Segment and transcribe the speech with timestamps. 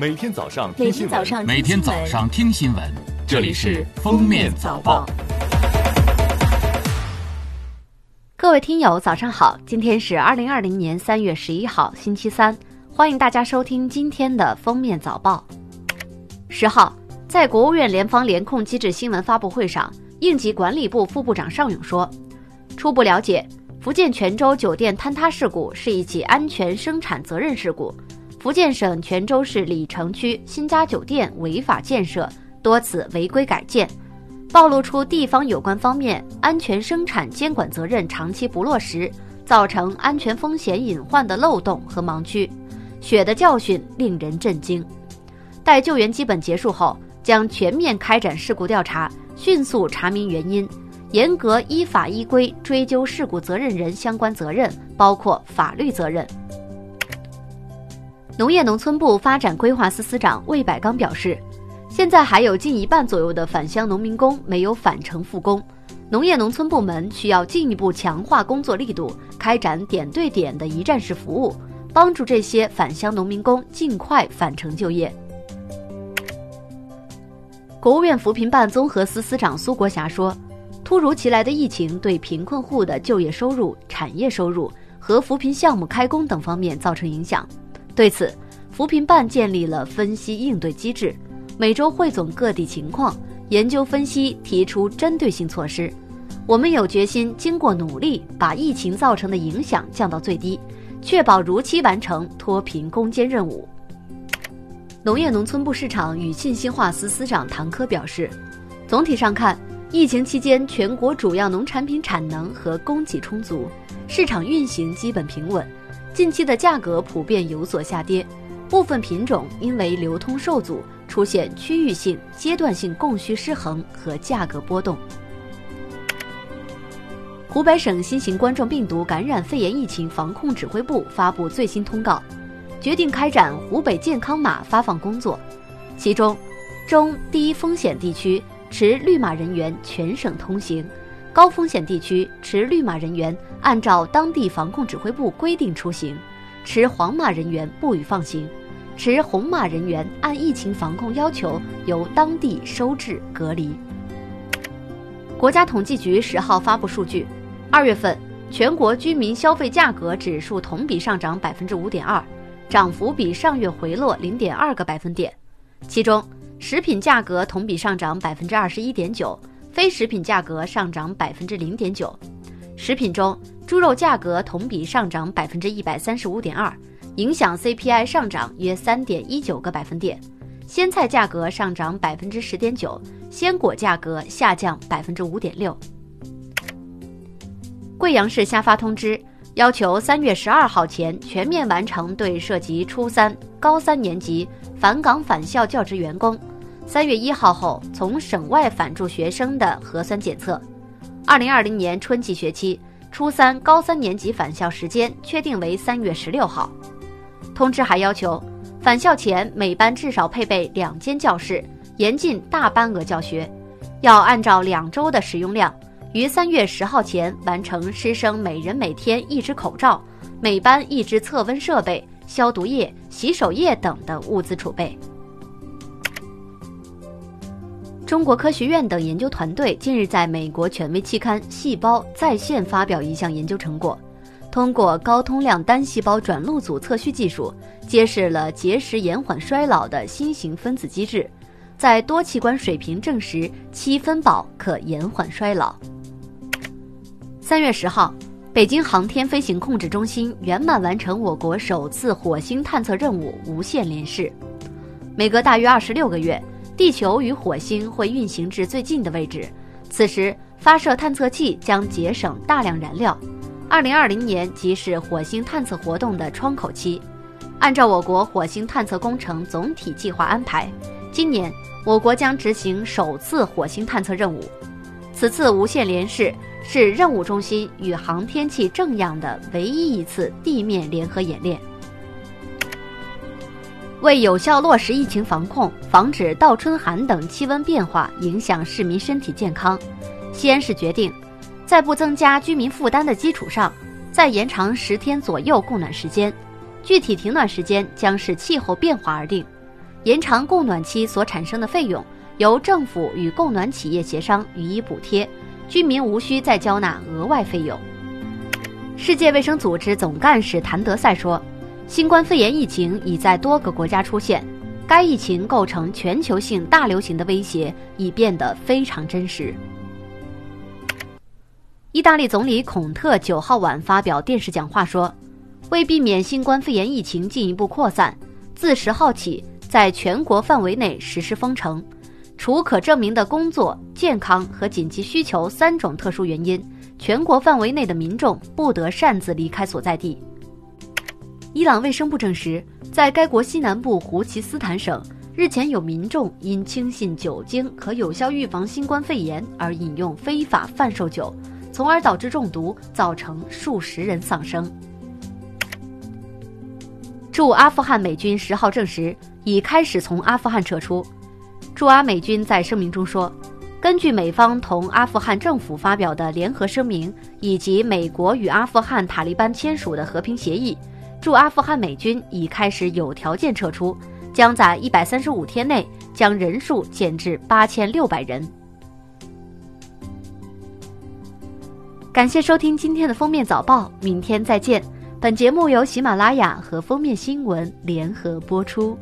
[0.00, 2.84] 每天早上听新闻，每天早上听新闻，
[3.26, 5.04] 这里是《封面早报》。
[8.36, 9.58] 各位听友，早上好！
[9.66, 12.56] 今天是二零二零年三月十一号，星期三，
[12.92, 15.44] 欢迎大家收听今天的《封面早报》。
[16.48, 16.96] 十号，
[17.26, 22.08] 在国务院联防联控机制新闻发布会上，应急管理部副部长尚勇说
[22.78, 23.44] ：“初步了解，
[23.80, 27.92] 福建泉州酒店坍塌事故是一起安全生产责任事故。”
[28.38, 32.28] 福建省泉州市鲤城区新家酒店违法建设，
[32.62, 33.88] 多次违规改建，
[34.52, 39.10] 暴露出地方有关方面安全生产监管责任长期不落实，
[39.44, 42.48] 造成安全风险隐患的漏洞和盲区。
[43.00, 44.84] 血的教训令人震惊。
[45.64, 50.66] 待救援基本结束后，将全面开展事故调查，迅速查明原因，
[51.10, 56.24] 严格依法依规追究事故责任人相关责任，包括法律责任。
[58.38, 61.36] 农业农村部发展规划司司长魏百刚表示，
[61.90, 65.60] 现在还有近一半左右的返乡农民工没有返程复工，
[66.08, 71.52] 农业农村部门需要进一步强化工作力度，开展点对点的一站式服务，
[71.92, 75.12] 帮助这些返乡农民工尽快返程就业。
[77.80, 80.32] 国务院扶贫办综合司司长苏国霞说，
[80.84, 84.70] 突如其来的疫情对贫困户的就业收入、产业收入
[85.00, 87.44] 和扶贫项目开工等方面造成影响。
[87.98, 88.32] 对此，
[88.70, 91.12] 扶贫办建立了分析应对机制，
[91.58, 93.12] 每周汇总各地情况，
[93.48, 95.92] 研究分析，提出针对性措施。
[96.46, 100.60] 我们有决心，经过努力，把疫情造成的影响降到最低，
[101.02, 103.66] 确保如期完成脱贫攻坚任务。
[105.02, 108.30] 农业农村部市场与信息化司司长唐科表示，
[108.86, 109.58] 总体上看，
[109.90, 113.66] 疫情期间全国主要农产品产能和供给充足，
[114.06, 115.66] 市场运行基本平稳。
[116.18, 118.26] 近期的价格普遍有所下跌，
[118.68, 124.98] 部分品种因为流通受阻，出现区域性、阶段性供需失衡和价格波动。
[127.48, 132.20] 湖北省新型冠状病毒感染肺炎疫情防控指挥部发布最新通告，
[132.80, 135.38] 决定开展湖北健康码发放工作，
[135.96, 136.36] 其中，
[136.88, 138.42] 中低风险地区
[138.72, 140.84] 持绿码人员全省通行。
[141.38, 146.18] 高风险地区持绿码人员按照当地防控指挥部规定出行，
[146.64, 148.48] 持黄码人员不予放行，
[148.96, 153.70] 持红码人员按疫情防控要求由当地收治隔离。
[155.38, 157.24] 国家统计局十号发布数据，
[157.70, 158.18] 二月份
[158.50, 162.20] 全国居民消费价格指数同比上涨百分之五点二，
[162.68, 165.32] 涨幅比上月回落零点二个百分点，
[165.86, 166.20] 其中
[166.58, 169.38] 食品价格同比上涨百分之二十一点九。
[169.72, 172.16] 非食品价格上涨百分之零点九，
[172.76, 176.72] 食品中猪肉价格同比上涨百分之一百三十五点二，
[177.16, 180.20] 影响 CPI 上涨约三点一九个百分点。
[180.66, 185.74] 鲜菜价格上涨百分之十点九，鲜果价格下降百分之五点六。
[187.96, 189.18] 贵阳市下发通知，
[189.54, 194.46] 要求三月十二号前全面完成对涉及初三、高三年级
[194.76, 196.38] 返岗返校教职员工。
[196.88, 200.58] 三月一号后从省外返驻学生的核酸检测，
[201.26, 202.80] 二零二零年春季学期
[203.12, 206.70] 初三、高三年级返校时间确定为三月十六号。
[207.54, 208.42] 通知还要求，
[208.80, 211.62] 返校前每班至少配备两间教室，
[211.98, 213.46] 严禁大班额教学，
[214.00, 215.72] 要按照两周的使用量，
[216.14, 220.02] 于三月十号前完成师生每人每天一只口罩、
[220.40, 224.98] 每班一只测温设备、消毒液、洗手液等的物资储备。
[228.08, 233.98] 中国科学院等研究团队近日在美国权威期刊《细胞》在线发表一项研究成果，
[234.50, 237.52] 通过高通量单细胞转录组测序技术，
[237.86, 241.28] 揭示了结石延缓衰老的新型分子机制，
[241.76, 245.76] 在多器官水平证实七分饱可延缓衰老。
[247.42, 248.14] 三月十号，
[248.54, 254.32] 北京航天飞行控制中心圆满完成我国首次火星探测任务无线联试，
[255.14, 256.42] 每隔大约二十六个月。
[256.78, 259.48] 地球与火星会运行至最近的位置，
[259.90, 263.18] 此时发射探测器将节省大量燃料。
[263.68, 267.02] 二零二零年即是火星探测活动的窗口期。
[267.58, 270.70] 按照我国火星探测工程总体计划安排，
[271.10, 271.52] 今年
[271.84, 274.40] 我国将执行首次火星探测任务。
[275.12, 276.32] 此次无线联试
[276.62, 281.60] 是任务中心与航天器正样的唯一一次地面联合演练。
[284.00, 289.78] 为有效落实疫情防控，防止倒春寒等气温变化影响市民身体健康，
[290.32, 291.12] 西安市决定，
[291.66, 293.72] 在不增加居民负担的基础上，
[294.12, 296.32] 再延长十天左右供暖时间，
[296.84, 299.44] 具体停暖时间将视气候变化而定。
[300.04, 302.02] 延长供暖期所产生的费用
[302.36, 305.28] 由政府与供暖企业协商予以补贴，
[305.68, 307.76] 居民无需再交纳额外费用。
[308.96, 311.42] 世界卫生组织总干事谭德赛说
[311.88, 314.44] ：“新冠肺炎疫情已在多个国家出现，
[314.86, 319.54] 该疫情构成全球性大流行的威胁已变得非常真实。”
[321.92, 325.12] 意大利总理孔特九号晚发表电视讲话说
[325.70, 328.16] ：“为避免新冠肺炎疫情进一步扩散，
[328.54, 331.84] 自十号起。”在全国范围内实施封城，
[332.38, 336.58] 除可证明的工作、健康和紧急需求三种特殊原因，
[336.98, 340.16] 全国范围内的民众不得擅自离开所在地。
[341.58, 342.62] 伊朗卫生部证实，
[342.92, 345.02] 在该国西南部胡奇斯坦省，
[345.34, 351.34] 日前有民众因轻信酒精可有效预防新冠肺炎而饮用非法贩售酒，
[351.72, 354.70] 从而导致中毒，造成数十人丧生。
[357.32, 359.16] 驻阿富汗美军十号证实。
[359.42, 361.04] 已开始从阿富汗撤出。
[361.74, 363.32] 驻阿美军在声明中说，
[363.80, 370.78] 根据美方同阿富汗政府发表的联合声明，以及美国与阿富汗塔利班签署的和平协议，
[371.20, 373.96] 驻阿富汗美军已开始有条件撤出，
[374.32, 378.46] 将在一百三十五天内将人数减至八千六百人。
[382.12, 384.82] 感谢收听今天的封面早报，明天再见。
[385.20, 388.96] 本节目由喜马拉雅和封面新闻联合播出。